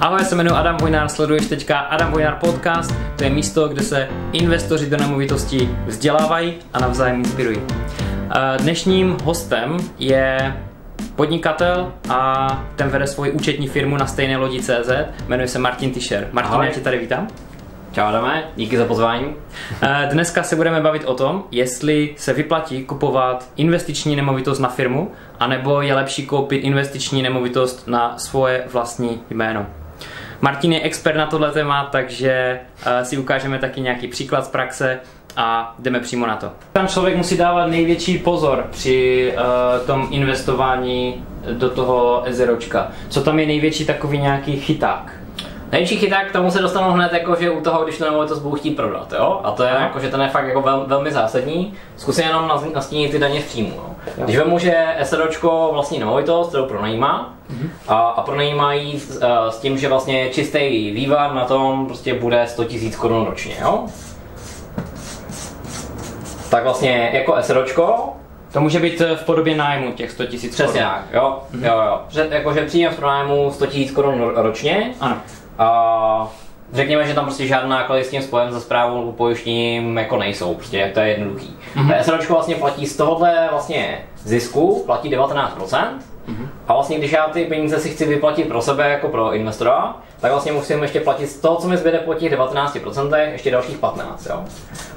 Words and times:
Ahoj, 0.00 0.18
já 0.20 0.24
se 0.24 0.34
jmenuji 0.34 0.56
Adam 0.56 0.76
Vojnár, 0.76 1.08
sleduješ 1.08 1.46
teďka 1.46 1.78
Adam 1.78 2.12
Vojnár 2.12 2.36
podcast, 2.36 2.94
to 3.16 3.24
je 3.24 3.30
místo, 3.30 3.68
kde 3.68 3.82
se 3.82 4.08
investoři 4.32 4.90
do 4.90 4.96
nemovitostí 4.96 5.68
vzdělávají 5.86 6.54
a 6.72 6.78
navzájem 6.78 7.16
inspirují. 7.16 7.58
Eh, 7.60 8.58
dnešním 8.58 9.16
hostem 9.24 9.76
je 9.98 10.56
podnikatel 11.16 11.92
a 12.08 12.48
ten 12.76 12.88
vede 12.88 13.06
svoji 13.06 13.32
účetní 13.32 13.68
firmu 13.68 13.96
na 13.96 14.06
stejné 14.06 14.36
lodi 14.36 14.60
CZ, 14.60 14.90
jmenuje 15.28 15.48
se 15.48 15.58
Martin 15.58 15.90
Tischer. 15.90 16.28
Martin, 16.32 16.60
já 16.60 16.70
tě 16.70 16.80
tady 16.80 16.98
vítám. 16.98 17.28
Čau 17.92 18.04
Adame, 18.04 18.44
díky 18.56 18.76
za 18.76 18.84
pozvání. 18.84 19.34
Eh, 19.82 20.08
dneska 20.12 20.42
se 20.42 20.56
budeme 20.56 20.80
bavit 20.80 21.04
o 21.04 21.14
tom, 21.14 21.44
jestli 21.50 22.14
se 22.16 22.32
vyplatí 22.32 22.84
kupovat 22.84 23.48
investiční 23.56 24.16
nemovitost 24.16 24.58
na 24.58 24.68
firmu, 24.68 25.12
anebo 25.40 25.82
je 25.82 25.94
lepší 25.94 26.26
koupit 26.26 26.58
investiční 26.58 27.22
nemovitost 27.22 27.88
na 27.88 28.18
svoje 28.18 28.64
vlastní 28.72 29.20
jméno. 29.30 29.66
Martin 30.40 30.72
je 30.72 30.80
expert 30.80 31.16
na 31.16 31.26
tohle 31.26 31.52
téma, 31.52 31.88
takže 31.92 32.60
uh, 32.86 33.02
si 33.02 33.18
ukážeme 33.18 33.58
taky 33.58 33.80
nějaký 33.80 34.08
příklad 34.08 34.44
z 34.44 34.48
praxe 34.48 35.00
a 35.36 35.74
jdeme 35.78 36.00
přímo 36.00 36.26
na 36.26 36.36
to. 36.36 36.52
Tam 36.72 36.88
člověk 36.88 37.16
musí 37.16 37.36
dávat 37.36 37.66
největší 37.66 38.18
pozor 38.18 38.66
při 38.70 39.32
uh, 39.34 39.86
tom 39.86 40.08
investování 40.10 41.24
do 41.52 41.70
toho 41.70 42.22
ezeročka. 42.24 42.90
Co 43.08 43.22
tam 43.22 43.38
je 43.38 43.46
největší 43.46 43.84
takový 43.86 44.18
nějaký 44.18 44.60
chyták? 44.60 45.19
Největší 45.72 45.96
chyták 45.96 46.28
k 46.28 46.32
tomu 46.32 46.50
se 46.50 46.62
dostanu 46.62 46.92
hned 46.92 47.12
jako, 47.12 47.36
že 47.40 47.50
u 47.50 47.60
toho, 47.60 47.84
když 47.84 47.98
to 47.98 48.04
nemovitost 48.04 48.38
budu 48.38 48.56
chtít 48.56 48.70
prodat, 48.70 49.12
jo? 49.12 49.40
A 49.44 49.50
to 49.50 49.62
je 49.62 49.70
jako, 49.70 50.00
že 50.00 50.08
ten 50.08 50.20
je 50.20 50.28
fakt 50.28 50.46
jako 50.46 50.62
vel, 50.62 50.84
velmi 50.86 51.12
zásadní. 51.12 51.74
Zkusím 51.96 52.24
jenom 52.24 52.52
nastínit 52.74 53.10
ty 53.10 53.18
daně 53.18 53.40
z 53.40 53.44
příjmu. 53.44 53.74
Jo? 53.76 54.24
Když 54.24 54.36
vemu, 54.36 54.58
že 54.58 54.96
SROčko 55.02 55.70
vlastní 55.72 55.98
nemovitost, 55.98 56.48
kterou 56.48 56.66
pronajímá, 56.66 57.34
mm-hmm. 57.50 57.68
a, 57.88 58.00
a 58.00 58.22
pronajímá 58.22 58.72
ji 58.72 59.00
s, 59.00 59.20
s, 59.50 59.58
tím, 59.58 59.78
že 59.78 59.88
vlastně 59.88 60.28
čistý 60.28 60.90
vývar 60.90 61.34
na 61.34 61.44
tom 61.44 61.86
prostě 61.86 62.14
bude 62.14 62.46
100 62.46 62.62
000 62.62 62.76
korun 62.98 63.26
ročně, 63.26 63.56
jo? 63.60 63.84
Tak 66.50 66.64
vlastně 66.64 67.10
jako 67.12 67.36
SROčko 67.40 68.12
to 68.52 68.60
může 68.60 68.78
být 68.78 69.02
v 69.16 69.24
podobě 69.24 69.56
nájmu 69.56 69.92
těch 69.92 70.10
100 70.10 70.22
000 70.22 70.36
Přesně 70.50 70.80
tak, 70.80 71.04
jo, 71.12 71.42
mm-hmm. 71.52 71.66
jo, 71.66 71.82
jo. 71.86 72.00
Že, 72.08 72.26
jakože 72.30 72.66
příjem 72.66 72.92
z 72.92 72.96
pronájmu 72.96 73.50
100 73.50 73.64
000 73.64 73.76
korun 73.94 74.32
ročně. 74.34 74.94
Ano. 75.00 75.16
A 75.60 76.28
řekněme, 76.72 77.06
že 77.06 77.14
tam 77.14 77.24
prostě 77.24 77.46
žádné 77.46 77.68
náklady 77.68 78.04
s 78.04 78.10
tím 78.10 78.22
spojen 78.22 78.52
se 78.52 78.60
zprávou 78.60 78.98
nebo 78.98 79.12
pojištěním 79.12 79.98
jako 79.98 80.16
nejsou, 80.16 80.54
prostě 80.54 80.90
to 80.94 81.00
je 81.00 81.08
jednoduchý. 81.08 81.56
Mm-hmm. 81.76 82.00
SROčko 82.00 82.32
vlastně 82.32 82.54
platí 82.54 82.86
z 82.86 82.96
tohohle 82.96 83.48
vlastně 83.50 84.04
zisku, 84.24 84.82
platí 84.86 85.10
19%, 85.10 85.86
Mm-hmm. 86.28 86.48
A 86.68 86.72
vlastně, 86.74 86.98
když 86.98 87.12
já 87.12 87.28
ty 87.28 87.44
peníze 87.44 87.78
si 87.78 87.90
chci 87.90 88.06
vyplatit 88.06 88.48
pro 88.48 88.62
sebe 88.62 88.90
jako 88.90 89.08
pro 89.08 89.34
investora, 89.34 89.96
tak 90.20 90.32
vlastně 90.32 90.52
musím 90.52 90.82
ještě 90.82 91.00
platit 91.00 91.26
z 91.26 91.38
toho, 91.40 91.56
co 91.56 91.68
mi 91.68 91.76
zbyde 91.76 91.98
po 91.98 92.14
těch 92.14 92.32
19%, 92.32 93.32
ještě 93.32 93.50
dalších 93.50 93.78
15, 93.78 94.26
jo. 94.26 94.44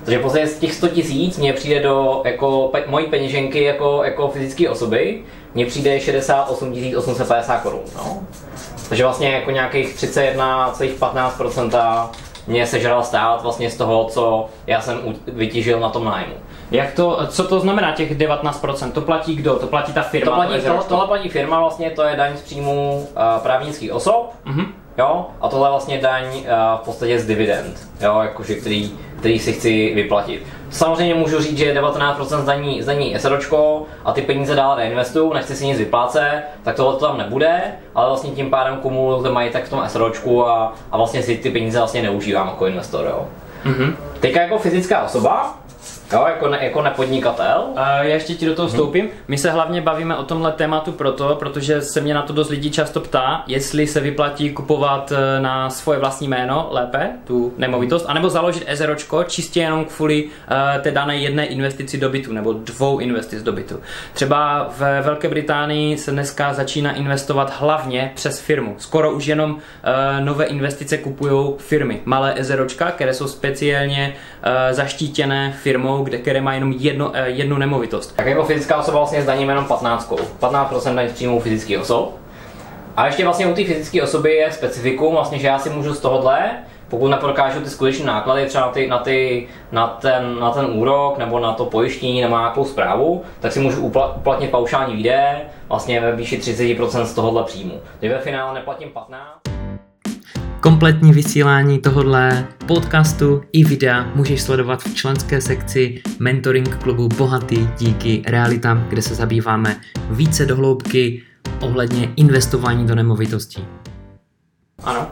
Takže 0.04 0.20
prostě 0.20 0.48
z 0.48 0.60
těch 0.60 0.74
100 0.74 0.88
tisíc 0.88 1.38
mě 1.38 1.54
přijde 1.54 1.80
do 1.80 2.22
jako 2.26 2.70
pe- 2.74 2.84
mojí 2.88 3.08
peněženky 3.08 3.64
jako, 3.64 4.04
jako 4.04 4.28
fyzické 4.28 4.70
osoby, 4.70 5.24
mně 5.54 5.66
přijde 5.66 6.00
68 6.00 6.74
850 6.98 7.58
korun, 7.58 7.82
no. 7.96 8.24
Takže 8.94 9.04
vlastně 9.04 9.32
jako 9.32 9.52
nějakých 9.52 9.96
31,15% 9.96 12.10
mě 12.48 12.68
sežral 12.68 13.04
stát 13.04 13.42
vlastně 13.42 13.70
z 13.70 13.78
toho, 13.78 14.06
co 14.06 14.50
já 14.68 14.82
jsem 14.82 15.00
vytížil 15.28 15.80
na 15.80 15.90
tom 15.90 16.06
nájmu. 16.06 16.34
Jak 16.72 16.92
to, 16.92 17.20
co 17.28 17.48
to 17.48 17.60
znamená 17.60 17.92
těch 17.92 18.18
19%? 18.18 18.92
To 18.92 19.02
platí 19.02 19.36
kdo? 19.36 19.56
To 19.56 19.68
platí 19.68 19.94
ta 19.94 20.02
firma? 20.02 20.32
To 20.32 20.36
platí, 20.36 20.64
to, 20.64 20.84
tohle 20.88 21.08
platí 21.08 21.30
firma, 21.30 21.60
vlastně 21.60 21.92
to 21.92 22.04
je 22.04 22.16
daň 22.16 22.38
z 22.38 22.42
příjmu 22.42 22.98
uh, 22.98 23.06
právnických 23.44 23.94
osob. 23.94 24.34
Mm-hmm. 24.46 24.66
Jo, 24.98 25.26
a 25.42 25.50
tohle 25.50 25.68
je 25.68 25.72
vlastně 25.72 25.98
daň 25.98 26.26
uh, 26.26 26.42
v 26.78 26.82
podstatě 26.86 27.20
z 27.20 27.26
dividend, 27.26 27.90
jo, 28.02 28.20
jakože 28.24 28.56
který, 28.56 28.92
který 29.24 29.40
si 29.40 29.54
chci 29.54 29.92
vyplatit. 29.96 30.44
Samozřejmě 30.70 31.16
můžu 31.16 31.40
říct, 31.40 31.58
že 31.58 31.74
19% 31.74 32.42
zdaní, 32.42 32.82
zdaní 32.82 33.16
SROčko 33.20 33.86
a 34.06 34.12
ty 34.12 34.22
peníze 34.22 34.56
dál 34.56 34.76
reinvestuju, 34.76 35.34
nechci 35.34 35.56
si 35.56 35.66
nic 35.66 35.78
vyplácet, 35.78 36.44
tak 36.64 36.76
tohle 36.76 36.94
to 36.94 37.06
tam 37.06 37.18
nebude, 37.18 37.62
ale 37.96 38.08
vlastně 38.08 38.32
tím 38.32 38.50
pádem 38.50 38.78
kumuluju 38.78 39.24
ten 39.24 39.32
majetek 39.34 39.66
v 39.66 39.70
tom 39.70 39.84
SROčku 39.88 40.48
a, 40.48 40.74
a 40.92 40.98
vlastně 40.98 41.24
si 41.24 41.38
ty 41.38 41.50
peníze 41.50 41.78
vlastně 41.78 42.02
neužívám 42.02 42.48
jako 42.48 42.68
investor, 42.68 43.06
jo. 43.06 43.28
Mm-hmm. 43.66 43.94
Teďka 44.20 44.42
jako 44.42 44.58
fyzická 44.58 45.04
osoba, 45.04 45.58
Jo, 46.14 46.26
jako, 46.28 46.48
ne, 46.48 46.60
jako 46.62 46.82
nepodnikatel. 46.82 47.64
A 47.76 48.04
já 48.04 48.14
ještě 48.14 48.34
ti 48.34 48.46
do 48.46 48.56
toho 48.56 48.68
vstoupím. 48.68 49.10
My 49.28 49.38
se 49.38 49.52
hlavně 49.52 49.82
bavíme 49.82 50.16
o 50.16 50.24
tomhle 50.24 50.52
tématu 50.52 50.92
proto, 50.92 51.36
protože 51.36 51.82
se 51.82 52.02
mě 52.02 52.14
na 52.14 52.22
to 52.22 52.34
dost 52.34 52.50
lidí 52.50 52.72
často 52.72 53.00
ptá, 53.00 53.44
jestli 53.48 53.88
se 53.88 54.00
vyplatí 54.00 54.50
kupovat 54.50 55.12
eh, 55.12 55.42
na 55.42 55.70
svoje 55.70 56.00
vlastní 56.00 56.28
jméno 56.28 56.68
lépe, 56.72 57.10
tu 57.24 57.54
nemovitost, 57.58 58.06
anebo 58.08 58.30
založit 58.30 58.64
ezeročko 58.68 59.24
čistě 59.24 59.60
jenom 59.60 59.86
kvůli 59.86 60.24
uh, 60.24 60.82
té 60.82 60.92
dané 60.92 61.18
jedné 61.18 61.46
investici 61.46 61.98
do 61.98 62.10
bytu, 62.10 62.34
nebo 62.34 62.54
dvou 62.54 63.00
investic 63.00 63.44
do 63.44 63.52
bytu. 63.52 63.80
Třeba 64.14 64.70
v 64.78 65.02
Velké 65.02 65.30
Británii 65.30 65.98
se 65.98 66.12
dneska 66.12 66.54
začíná 66.54 66.94
investovat 66.96 67.54
hlavně 67.60 68.12
přes 68.16 68.40
firmu. 68.40 68.76
Skoro 68.78 69.12
už 69.12 69.26
jenom 69.26 69.52
uh, 69.52 69.60
nové 70.20 70.46
investice 70.46 70.98
kupují 70.98 71.54
firmy. 71.58 72.02
Malé 72.06 72.34
ezeročka, 72.40 72.92
které 72.92 73.14
jsou 73.14 73.28
speciálně 73.28 74.14
uh, 74.14 74.76
zaštítěné 74.76 75.54
firmou, 75.64 76.03
kde, 76.04 76.18
které 76.18 76.42
má 76.42 76.54
jenom 76.54 76.72
jedno, 76.72 77.12
eh, 77.14 77.30
jednu 77.30 77.58
nemovitost. 77.58 78.16
Tak 78.16 78.26
jako 78.26 78.44
fyzická 78.44 78.78
osoba 78.78 78.98
vlastně 78.98 79.22
zdaním 79.22 79.50
jenom 79.50 79.66
15. 79.66 80.14
15% 80.40 80.96
daň 80.96 81.10
z 81.10 81.14
příjmu 81.14 81.40
fyzických 81.40 81.80
osob. 81.80 82.14
A 82.98 83.06
ještě 83.06 83.24
vlastně 83.24 83.48
u 83.48 83.54
té 83.54 83.64
fyzické 83.64 84.04
osoby 84.04 84.34
je 84.34 84.52
specifikum, 84.52 85.14
vlastně, 85.14 85.40
že 85.40 85.48
já 85.48 85.60
si 85.60 85.70
můžu 85.70 85.94
z 85.94 86.00
tohohle, 86.00 86.52
pokud 86.90 87.08
neprokážu 87.08 87.62
ty 87.62 87.70
skutečné 87.70 88.06
náklady 88.06 88.46
třeba 88.46 88.66
na, 88.66 88.72
ty, 88.72 88.88
na, 88.88 88.98
ty, 88.98 89.48
na, 89.72 89.88
ten, 89.88 90.40
na 90.40 90.52
ten 90.52 90.66
úrok 90.74 91.18
nebo 91.18 91.40
na 91.40 91.54
to 91.54 91.66
pojištění 91.66 92.22
nebo 92.22 92.38
nějakou 92.38 92.66
zprávu, 92.66 93.24
tak 93.40 93.52
si 93.52 93.60
můžu 93.60 93.82
uplatnit 93.82 94.52
paušální 94.52 94.96
výdaje 94.96 95.42
vlastně 95.70 96.02
ve 96.02 96.16
výši 96.16 96.38
30% 96.38 97.04
z 97.04 97.14
tohohle 97.14 97.44
příjmu. 97.44 97.82
Když 98.00 98.12
ve 98.12 98.20
finále 98.20 98.54
neplatím 98.54 98.90
15, 98.90 99.53
Kompletní 100.64 101.12
vysílání 101.12 101.80
tohohle 101.80 102.48
podcastu 102.68 103.44
i 103.52 103.64
videa 103.64 104.06
můžeš 104.16 104.42
sledovat 104.42 104.84
v 104.84 104.96
členské 104.96 105.42
sekci 105.42 106.02
mentoring 106.20 106.78
klubu 106.78 107.08
Bohatý 107.08 107.70
díky 107.78 108.24
realitám, 108.28 108.86
kde 108.90 109.02
se 109.02 109.16
zabýváme 109.16 109.76
více 110.10 110.46
dohloubky 110.46 111.24
ohledně 111.62 112.10
investování 112.16 112.88
do 112.88 112.96
nemovitostí. 112.96 113.68
Ano, 114.84 115.08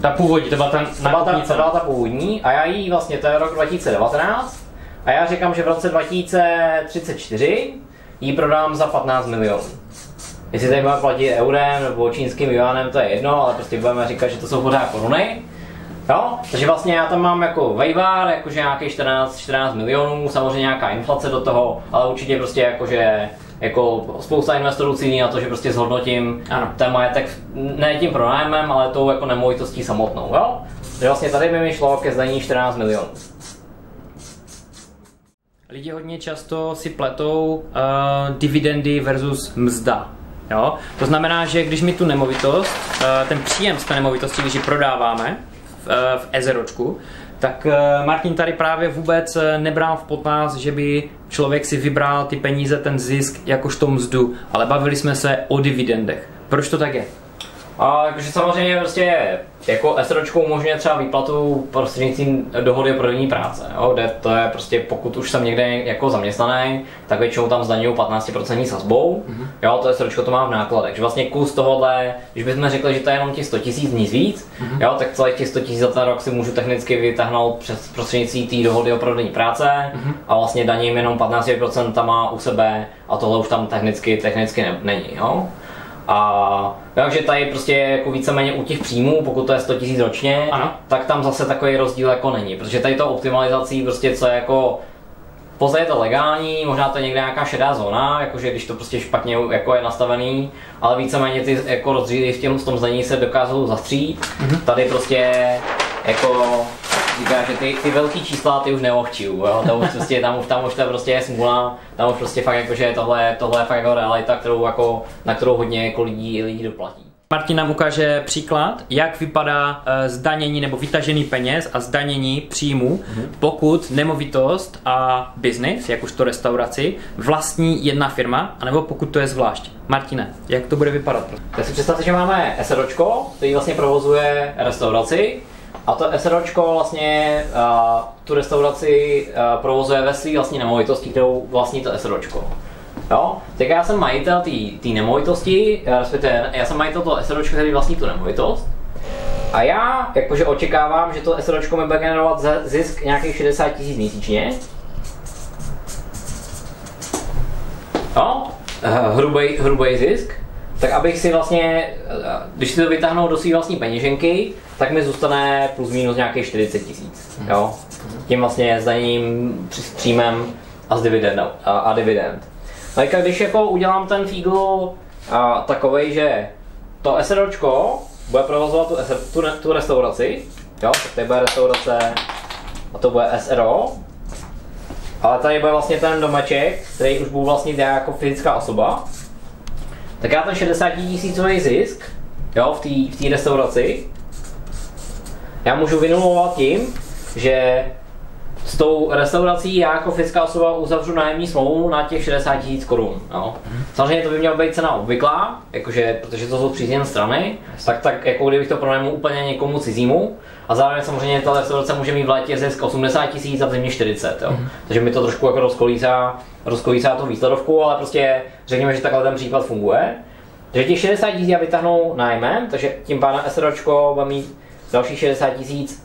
ta 0.00 0.10
původní, 0.10 0.50
to 0.50 0.56
byla 0.56 0.70
ta, 0.70 0.84
to 0.84 1.08
byla 1.08 1.24
ta, 1.24 1.40
to 1.40 1.54
byla 1.54 1.70
ta 1.70 1.80
původní 1.80 2.42
a 2.42 2.52
já 2.52 2.64
jí 2.64 2.90
vlastně, 2.90 3.18
to 3.18 3.26
je 3.26 3.38
rok 3.38 3.54
2019 3.54 4.66
a 5.04 5.10
já 5.10 5.26
říkám, 5.26 5.54
že 5.54 5.62
v 5.62 5.66
roce 5.66 5.88
2034 5.88 7.74
ji 8.20 8.32
prodám 8.32 8.74
za 8.74 8.86
15 8.86 9.26
milionů. 9.26 9.81
Jestli 10.52 10.68
tady 10.68 10.82
budeme 10.82 11.00
platit 11.00 11.34
eurem 11.34 11.82
nebo 11.82 12.10
čínským 12.10 12.50
juanem, 12.50 12.90
to 12.90 12.98
je 12.98 13.08
jedno, 13.08 13.44
ale 13.44 13.54
prostě 13.54 13.80
budeme 13.80 14.08
říkat, 14.08 14.28
že 14.28 14.36
to 14.36 14.48
jsou 14.48 14.62
pořád 14.62 14.90
koruny. 14.90 15.42
Jo? 16.08 16.38
Takže 16.50 16.66
vlastně 16.66 16.94
já 16.94 17.06
tam 17.06 17.20
mám 17.20 17.42
jako 17.42 17.74
vejvár, 17.74 18.28
jakože 18.28 18.60
nějaký 18.60 18.88
14, 18.88 19.38
14 19.38 19.74
milionů, 19.74 20.28
samozřejmě 20.28 20.60
nějaká 20.60 20.90
inflace 20.90 21.28
do 21.28 21.40
toho, 21.40 21.82
ale 21.92 22.10
určitě 22.10 22.36
prostě 22.36 22.60
jakože 22.60 23.28
jako 23.60 24.06
spousta 24.20 24.54
investorů 24.54 24.94
cílí 24.94 25.20
na 25.20 25.28
to, 25.28 25.40
že 25.40 25.46
prostě 25.46 25.72
zhodnotím 25.72 26.44
ano. 26.50 26.72
ten 26.76 26.92
majetek 26.92 27.38
ne 27.54 27.96
tím 28.00 28.10
pronájmem, 28.10 28.72
ale 28.72 28.88
tou 28.88 29.10
jako 29.10 29.26
nemovitostí 29.26 29.84
samotnou. 29.84 30.30
Jo? 30.34 30.58
Takže 30.92 31.06
vlastně 31.06 31.30
tady 31.30 31.48
by 31.48 31.58
mi 31.58 31.72
šlo 31.72 31.96
ke 31.96 32.12
zdaní 32.12 32.40
14 32.40 32.76
milionů. 32.76 33.08
Lidi 35.68 35.90
hodně 35.90 36.18
často 36.18 36.74
si 36.74 36.90
pletou 36.90 37.54
uh, 37.54 38.36
dividendy 38.36 39.00
versus 39.00 39.54
mzda. 39.54 40.08
Jo? 40.52 40.74
To 40.98 41.06
znamená, 41.06 41.44
že 41.44 41.64
když 41.64 41.82
mi 41.82 41.92
tu 41.92 42.04
nemovitost, 42.04 42.72
eh, 43.00 43.24
ten 43.28 43.38
příjem 43.38 43.78
z 43.78 43.84
té 43.84 43.94
nemovitosti, 43.94 44.42
když 44.42 44.54
ji 44.54 44.60
prodáváme 44.60 45.36
v, 45.84 45.88
eh, 45.90 46.38
ezeročku, 46.38 46.98
tak 47.38 47.66
eh, 47.66 48.06
Martin 48.06 48.34
tady 48.34 48.52
právě 48.52 48.88
vůbec 48.88 49.38
nebral 49.58 49.96
v 49.96 50.02
potaz, 50.02 50.56
že 50.56 50.72
by 50.72 51.10
člověk 51.28 51.64
si 51.64 51.76
vybral 51.76 52.24
ty 52.24 52.36
peníze, 52.36 52.78
ten 52.78 52.98
zisk 52.98 53.40
jakožto 53.46 53.86
mzdu, 53.86 54.34
ale 54.52 54.66
bavili 54.66 54.96
jsme 54.96 55.14
se 55.14 55.38
o 55.48 55.60
dividendech. 55.60 56.28
Proč 56.48 56.68
to 56.68 56.78
tak 56.78 56.94
je? 56.94 57.04
A 57.78 58.06
jakože 58.06 58.32
samozřejmě 58.32 58.76
prostě 58.76 59.38
jako 59.66 59.96
SROčko 60.02 60.40
umožňuje 60.40 60.76
třeba 60.76 60.96
výplatu 60.96 61.66
prostřednictvím 61.70 62.50
dohody 62.60 62.92
o 62.92 62.98
prodejní 62.98 63.26
práce, 63.26 63.62
jo, 63.76 63.90
kde 63.94 64.10
to 64.20 64.36
je 64.36 64.48
prostě 64.52 64.80
pokud 64.80 65.16
už 65.16 65.30
jsem 65.30 65.44
někde 65.44 65.78
jako 65.78 66.10
zaměstnaný, 66.10 66.80
tak 67.06 67.18
většinou 67.18 67.48
tam 67.48 67.64
zdaňují 67.64 67.96
15% 67.96 68.64
sazbou, 68.64 69.22
mm-hmm. 69.28 69.46
jo, 69.62 69.78
to 69.82 69.94
SROčko 69.94 70.22
to 70.22 70.30
má 70.30 70.46
v 70.46 70.50
nákladech, 70.50 70.90
takže 70.90 71.02
vlastně 71.02 71.24
kus 71.24 71.54
tohohle, 71.54 72.14
když 72.32 72.44
bychom 72.44 72.68
řekli, 72.68 72.94
že 72.94 73.00
to 73.00 73.10
je 73.10 73.16
jenom 73.16 73.32
těch 73.32 73.46
100 73.46 73.58
tisíc, 73.58 73.92
nic 73.92 74.12
víc, 74.12 74.50
mm-hmm. 74.60 74.80
jo, 74.82 74.94
tak 74.98 75.12
celých 75.12 75.34
těch 75.34 75.48
100 75.48 75.60
tisíc 75.60 75.78
za 75.78 75.86
ten 75.86 76.02
rok 76.02 76.20
si 76.20 76.30
můžu 76.30 76.52
technicky 76.52 76.96
vytáhnout 77.00 77.58
přes 77.58 77.88
prostřednictvím 77.88 78.46
té 78.46 78.56
dohody 78.56 78.92
o 78.92 78.96
prodejní 78.96 79.30
práce 79.30 79.64
mm-hmm. 79.64 80.12
a 80.28 80.38
vlastně 80.38 80.64
daním 80.64 80.96
jenom 80.96 81.18
15% 81.18 82.06
má 82.06 82.30
u 82.30 82.38
sebe 82.38 82.86
a 83.08 83.16
tohle 83.16 83.38
už 83.38 83.48
tam 83.48 83.66
technicky, 83.66 84.16
technicky 84.16 84.62
ne, 84.62 84.78
není, 84.82 85.06
jo. 85.16 85.48
A 86.08 86.74
takže 86.94 87.22
tady 87.22 87.44
prostě 87.44 87.76
jako 87.76 88.10
víceméně 88.10 88.52
u 88.52 88.62
těch 88.62 88.78
příjmů, 88.78 89.22
pokud 89.24 89.46
to 89.46 89.52
je 89.52 89.60
100 89.60 89.72
000 89.72 89.84
ročně, 89.98 90.48
Ano. 90.50 90.70
tak 90.88 91.04
tam 91.04 91.22
zase 91.22 91.46
takový 91.46 91.76
rozdíl 91.76 92.08
jako 92.08 92.30
není, 92.30 92.56
protože 92.56 92.80
tady 92.80 92.94
to 92.94 93.06
optimalizací 93.06 93.82
prostě 93.82 94.16
co 94.16 94.26
je 94.26 94.34
jako 94.34 94.80
Pozor 95.58 95.80
je 95.80 95.86
to 95.86 95.98
legální, 95.98 96.64
možná 96.64 96.88
to 96.88 96.98
je 96.98 97.04
někde 97.04 97.20
nějaká 97.20 97.44
šedá 97.44 97.74
zóna, 97.74 98.20
jakože 98.20 98.50
když 98.50 98.66
to 98.66 98.74
prostě 98.74 99.00
špatně 99.00 99.36
jako 99.50 99.74
je 99.74 99.82
nastavený, 99.82 100.50
ale 100.80 100.98
víceméně 100.98 101.40
ty 101.40 101.60
jako 101.66 101.92
rozdíly 101.92 102.32
v, 102.32 102.40
těm, 102.40 102.58
v 102.58 102.64
tom 102.64 102.78
zdanění 102.78 103.04
se 103.04 103.16
dokážou 103.16 103.66
zastřít. 103.66 104.20
Mm-hmm. 104.20 104.60
Tady 104.60 104.84
prostě 104.84 105.46
jako 106.04 106.60
říká, 107.18 107.44
že 107.44 107.56
ty, 107.56 107.76
ty 107.82 107.90
velký 107.90 108.24
čísla 108.24 108.60
ty 108.60 108.74
už 108.74 108.80
neohčiju, 108.80 109.36
jo? 109.36 109.62
Tam 109.66 109.80
už 109.80 109.88
prostě, 109.88 110.20
tam 110.20 110.38
už, 110.38 110.46
tam 110.46 110.64
už 110.64 110.74
to 110.74 110.84
prostě 110.84 111.10
je 111.10 111.22
smůla, 111.22 111.78
tam 111.96 112.10
už 112.10 112.16
prostě 112.16 112.42
fakt 112.42 112.56
jako, 112.56 112.74
že 112.74 112.92
tohle, 112.94 113.36
tohle 113.38 113.60
je 113.60 113.64
fakt 113.64 113.76
jako 113.76 113.94
realita, 113.94 114.36
kterou 114.36 114.66
jako, 114.66 115.02
na 115.24 115.34
kterou 115.34 115.56
hodně 115.56 115.86
jako 115.86 116.02
lidí, 116.02 116.42
lidí 116.42 116.62
doplatí. 116.62 117.12
Martin 117.32 117.56
nám 117.56 117.70
ukáže 117.70 118.22
příklad, 118.26 118.84
jak 118.90 119.20
vypadá 119.20 119.82
eh, 119.86 120.08
zdanění 120.08 120.60
nebo 120.60 120.76
vytažený 120.76 121.24
peněz 121.24 121.70
a 121.72 121.80
zdanění 121.80 122.40
příjmu, 122.40 123.00
pokud 123.38 123.90
nemovitost 123.90 124.80
a 124.84 125.32
biznis, 125.36 125.88
jak 125.88 126.02
už 126.02 126.12
to 126.12 126.24
restauraci, 126.24 126.94
vlastní 127.16 127.86
jedna 127.86 128.08
firma, 128.08 128.56
anebo 128.60 128.82
pokud 128.82 129.06
to 129.06 129.18
je 129.18 129.26
zvlášť. 129.26 129.70
Martine, 129.88 130.34
jak 130.48 130.66
to 130.66 130.76
bude 130.76 130.90
vypadat? 130.90 131.26
Tak 131.56 131.64
si 131.64 131.72
představte, 131.72 132.02
že 132.02 132.12
máme 132.12 132.56
SROčko, 132.62 133.26
který 133.36 133.52
vlastně 133.52 133.74
provozuje 133.74 134.54
restauraci 134.56 135.42
a 135.86 135.92
to 135.92 136.10
SROčko 136.16 136.72
vlastně 136.74 137.44
uh, 137.50 138.00
tu 138.24 138.34
restauraci 138.34 139.26
uh, 139.28 139.62
provozuje 139.62 140.02
ve 140.02 140.14
své 140.14 140.32
vlastní 140.34 140.58
nemovitosti, 140.58 141.10
kterou 141.10 141.46
vlastní 141.50 141.80
to 141.80 141.98
SROčko. 141.98 142.44
Jo? 143.10 143.36
Tak 143.58 143.68
já 143.68 143.84
jsem 143.84 143.98
majitel 144.00 144.42
té 144.82 144.88
nemovitosti, 144.88 145.82
eh, 145.86 145.98
respektive 145.98 146.50
já 146.52 146.64
jsem 146.64 146.76
majitel 146.76 147.02
toho 147.02 147.22
SROčka, 147.22 147.56
který 147.56 147.72
vlastní 147.72 147.96
tu 147.96 148.06
nemovitost. 148.06 148.68
A 149.52 149.62
já 149.62 150.12
jakože 150.14 150.46
očekávám, 150.46 151.14
že 151.14 151.20
to 151.20 151.36
SROčko 151.40 151.76
mi 151.76 151.86
bude 151.86 151.98
generovat 151.98 152.40
zisk 152.64 153.04
nějakých 153.04 153.36
60 153.36 153.68
tisíc 153.68 153.96
měsíčně. 153.96 154.52
Jo? 158.16 158.42
Eh, 158.82 159.14
Hrubej, 159.14 159.58
hrubej 159.60 159.98
zisk. 159.98 160.32
Tak 160.82 160.92
abych 160.92 161.18
si 161.18 161.32
vlastně, 161.32 161.90
když 162.56 162.70
si 162.70 162.82
to 162.82 162.88
vytáhnou 162.88 163.28
do 163.28 163.36
své 163.36 163.52
vlastní 163.52 163.76
peněženky, 163.76 164.52
tak 164.78 164.90
mi 164.90 165.02
zůstane 165.02 165.68
plus 165.76 165.90
minus 165.90 166.16
nějakých 166.16 166.46
40 166.46 166.78
tisíc. 166.78 167.38
Jo? 167.48 167.74
Tím 168.28 168.40
vlastně 168.40 168.80
zdaním 168.80 169.68
s 169.70 169.90
příjmem 169.90 170.46
a 170.90 170.96
s 170.96 171.02
dividendou, 171.02 171.46
a, 171.64 171.78
a 171.78 171.92
dividend. 171.92 172.48
No 172.96 173.02
a 173.02 173.20
když 173.20 173.40
jako 173.40 173.64
udělám 173.70 174.06
ten 174.06 174.26
fígl 174.26 174.92
a, 175.30 175.64
takovej, 175.66 176.12
že 176.12 176.48
to 177.02 177.16
SROčko 177.20 178.02
bude 178.30 178.42
provozovat 178.42 178.88
tu, 178.88 178.96
tu, 179.32 179.42
tu 179.62 179.72
restauraci, 179.72 180.42
jo, 180.82 180.90
tak 180.92 181.14
tady 181.14 181.26
bude 181.26 181.40
restaurace 181.40 182.14
a 182.94 182.98
to 182.98 183.10
bude 183.10 183.28
SRO, 183.38 183.92
ale 185.22 185.38
tady 185.38 185.60
bude 185.60 185.72
vlastně 185.72 185.96
ten 185.96 186.20
domeček, 186.20 186.82
který 186.94 187.18
už 187.18 187.28
budu 187.28 187.44
vlastnit 187.44 187.78
já 187.78 187.94
jako 187.94 188.12
fyzická 188.12 188.54
osoba, 188.54 189.04
tak 190.22 190.32
já 190.32 190.42
ten 190.42 190.54
60 190.54 190.90
tisícový 190.90 191.60
zisk, 191.60 192.02
jo, 192.56 192.74
v 192.78 192.80
té 192.80 193.16
v 193.16 193.30
restauraci, 193.30 194.06
já 195.64 195.74
můžu 195.74 196.00
vynulovat 196.00 196.56
tím, 196.56 196.94
že 197.36 197.84
s 198.64 198.76
tou 198.76 199.10
restaurací 199.12 199.76
já 199.76 199.94
jako 199.94 200.10
fyzická 200.10 200.42
osoba 200.42 200.76
uzavřu 200.76 201.14
nájemní 201.14 201.46
smlouvu 201.46 201.88
na 201.88 202.02
těch 202.02 202.24
60 202.24 202.56
tisíc 202.56 202.84
korun. 202.84 203.22
Jo. 203.34 203.54
Samozřejmě 203.94 204.22
to 204.22 204.30
by 204.30 204.38
měla 204.38 204.56
být 204.56 204.74
cena 204.74 204.94
obvyklá, 204.94 205.62
jakože, 205.72 206.18
protože 206.22 206.46
to 206.46 206.58
jsou 206.58 206.68
přízněné 206.68 207.04
strany, 207.04 207.58
tak, 207.86 208.00
tak 208.00 208.26
jako 208.26 208.48
kdybych 208.48 208.68
to 208.68 208.76
pronajmul 208.76 209.12
úplně 209.12 209.42
někomu 209.42 209.78
cizímu. 209.78 210.36
A 210.68 210.74
zároveň 210.74 211.02
samozřejmě 211.02 211.40
ta 211.40 211.58
restaurace 211.58 211.94
může 211.94 212.12
mít 212.12 212.24
v 212.24 212.30
létě 212.30 212.56
zisk 212.56 212.82
80 212.82 213.26
tisíc 213.26 213.60
a 213.60 213.66
v 213.66 213.70
zimě 213.70 213.90
40. 213.90 214.42
Jo. 214.42 214.56
Takže 214.88 215.00
mi 215.00 215.10
to 215.10 215.22
trošku 215.22 215.46
jako 215.46 215.60
rozkolísá, 215.60 216.38
rozkolísá 216.64 217.14
tu 217.14 217.26
výsledovku, 217.26 217.84
ale 217.84 217.94
prostě 217.96 218.42
řekněme, 218.66 218.94
že 218.94 219.02
takhle 219.02 219.22
ten 219.22 219.34
příklad 219.34 219.66
funguje. 219.66 220.14
Takže 220.72 220.88
těch 220.88 220.98
60 220.98 221.30
tisíc 221.30 221.48
já 221.48 221.58
vytáhnu 221.58 222.12
nájmem, 222.16 222.66
takže 222.70 222.92
tím 223.04 223.20
pádem 223.20 223.40
SROčko 223.48 224.10
bude 224.14 224.26
mít 224.26 224.58
další 224.92 225.16
60 225.16 225.50
tisíc 225.50 226.04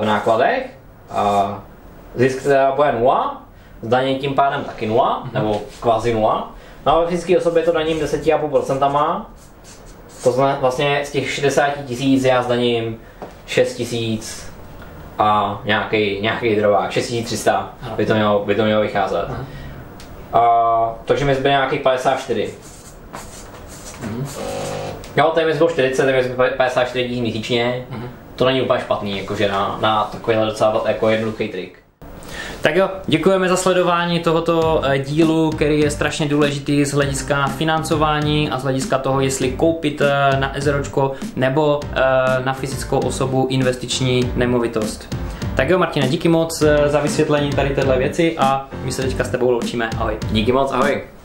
v 0.00 0.04
nákladech. 0.04 0.70
A 1.10 1.58
zisk 2.14 2.42
teda 2.42 2.72
bude 2.72 2.92
nula, 2.92 3.42
zdanění 3.82 4.18
tím 4.18 4.34
pádem 4.34 4.64
taky 4.64 4.86
nula, 4.86 5.28
nebo 5.32 5.62
kvazi 5.80 6.14
nula. 6.14 6.52
No 6.86 6.96
a 6.96 7.00
ve 7.00 7.06
fyzické 7.06 7.38
osobě 7.38 7.62
to 7.62 7.72
daním 7.72 7.98
10,5%. 7.98 9.22
To 10.24 10.32
znamená 10.32 10.58
vlastně 10.60 11.00
z 11.04 11.10
těch 11.10 11.30
60 11.30 11.70
tisíc 11.86 12.24
já 12.24 12.42
zdaním 12.42 13.00
6 13.46 13.74
tisíc 13.74 14.52
a 15.18 15.60
nějaký, 15.64 16.20
nějaký 16.20 16.56
drovák, 16.56 16.90
6300 16.90 17.74
by 17.96 18.06
to 18.06 18.14
mělo, 18.14 18.44
by 18.44 18.54
to 18.54 18.64
mělo 18.64 18.82
vycházet. 18.82 19.28
A, 20.32 20.94
takže 21.04 21.24
mi 21.24 21.34
zbyde 21.34 21.50
nějakých 21.50 21.80
54. 21.80 22.54
Jo, 25.16 25.30
tady 25.34 25.46
mi 25.46 25.54
zbylo 25.54 25.70
40, 25.70 26.02
tady 26.02 26.16
mi 26.16 26.22
zbylo 26.22 26.48
54 26.56 27.04
lidí 27.04 27.20
měsíčně. 27.20 27.86
To 28.36 28.44
není 28.44 28.62
úplně 28.62 28.80
špatný, 28.80 29.18
jakože 29.18 29.48
na, 29.48 29.78
na 29.80 30.04
takovýhle 30.04 30.46
docela 30.46 30.82
jako 30.86 31.08
jednoduchý 31.08 31.48
trik. 31.48 31.78
Tak 32.60 32.76
jo, 32.76 32.90
děkujeme 33.06 33.48
za 33.48 33.56
sledování 33.56 34.20
tohoto 34.20 34.80
eh, 34.84 34.98
dílu, 34.98 35.50
který 35.50 35.80
je 35.80 35.90
strašně 35.90 36.28
důležitý 36.28 36.84
z 36.84 36.92
hlediska 36.92 37.46
financování 37.46 38.50
a 38.50 38.58
z 38.58 38.62
hlediska 38.62 38.98
toho, 38.98 39.20
jestli 39.20 39.50
koupit 39.50 40.00
eh, 40.00 40.36
na 40.40 40.54
SROčko 40.58 41.12
nebo 41.36 41.80
eh, 41.92 41.96
na 42.44 42.52
fyzickou 42.52 42.98
osobu 42.98 43.46
investiční 43.50 44.32
nemovitost. 44.36 45.16
Tak 45.56 45.70
jo, 45.70 45.78
Martine, 45.78 46.08
díky 46.08 46.28
moc 46.28 46.64
za 46.86 47.00
vysvětlení 47.00 47.50
tady 47.50 47.70
téhle 47.70 47.98
věci 47.98 48.36
a 48.38 48.68
my 48.84 48.92
se 48.92 49.02
teďka 49.02 49.24
s 49.24 49.28
tebou 49.28 49.50
loučíme. 49.50 49.90
Ahoj. 49.98 50.16
Díky 50.30 50.52
moc, 50.52 50.72
ahoj. 50.72 51.15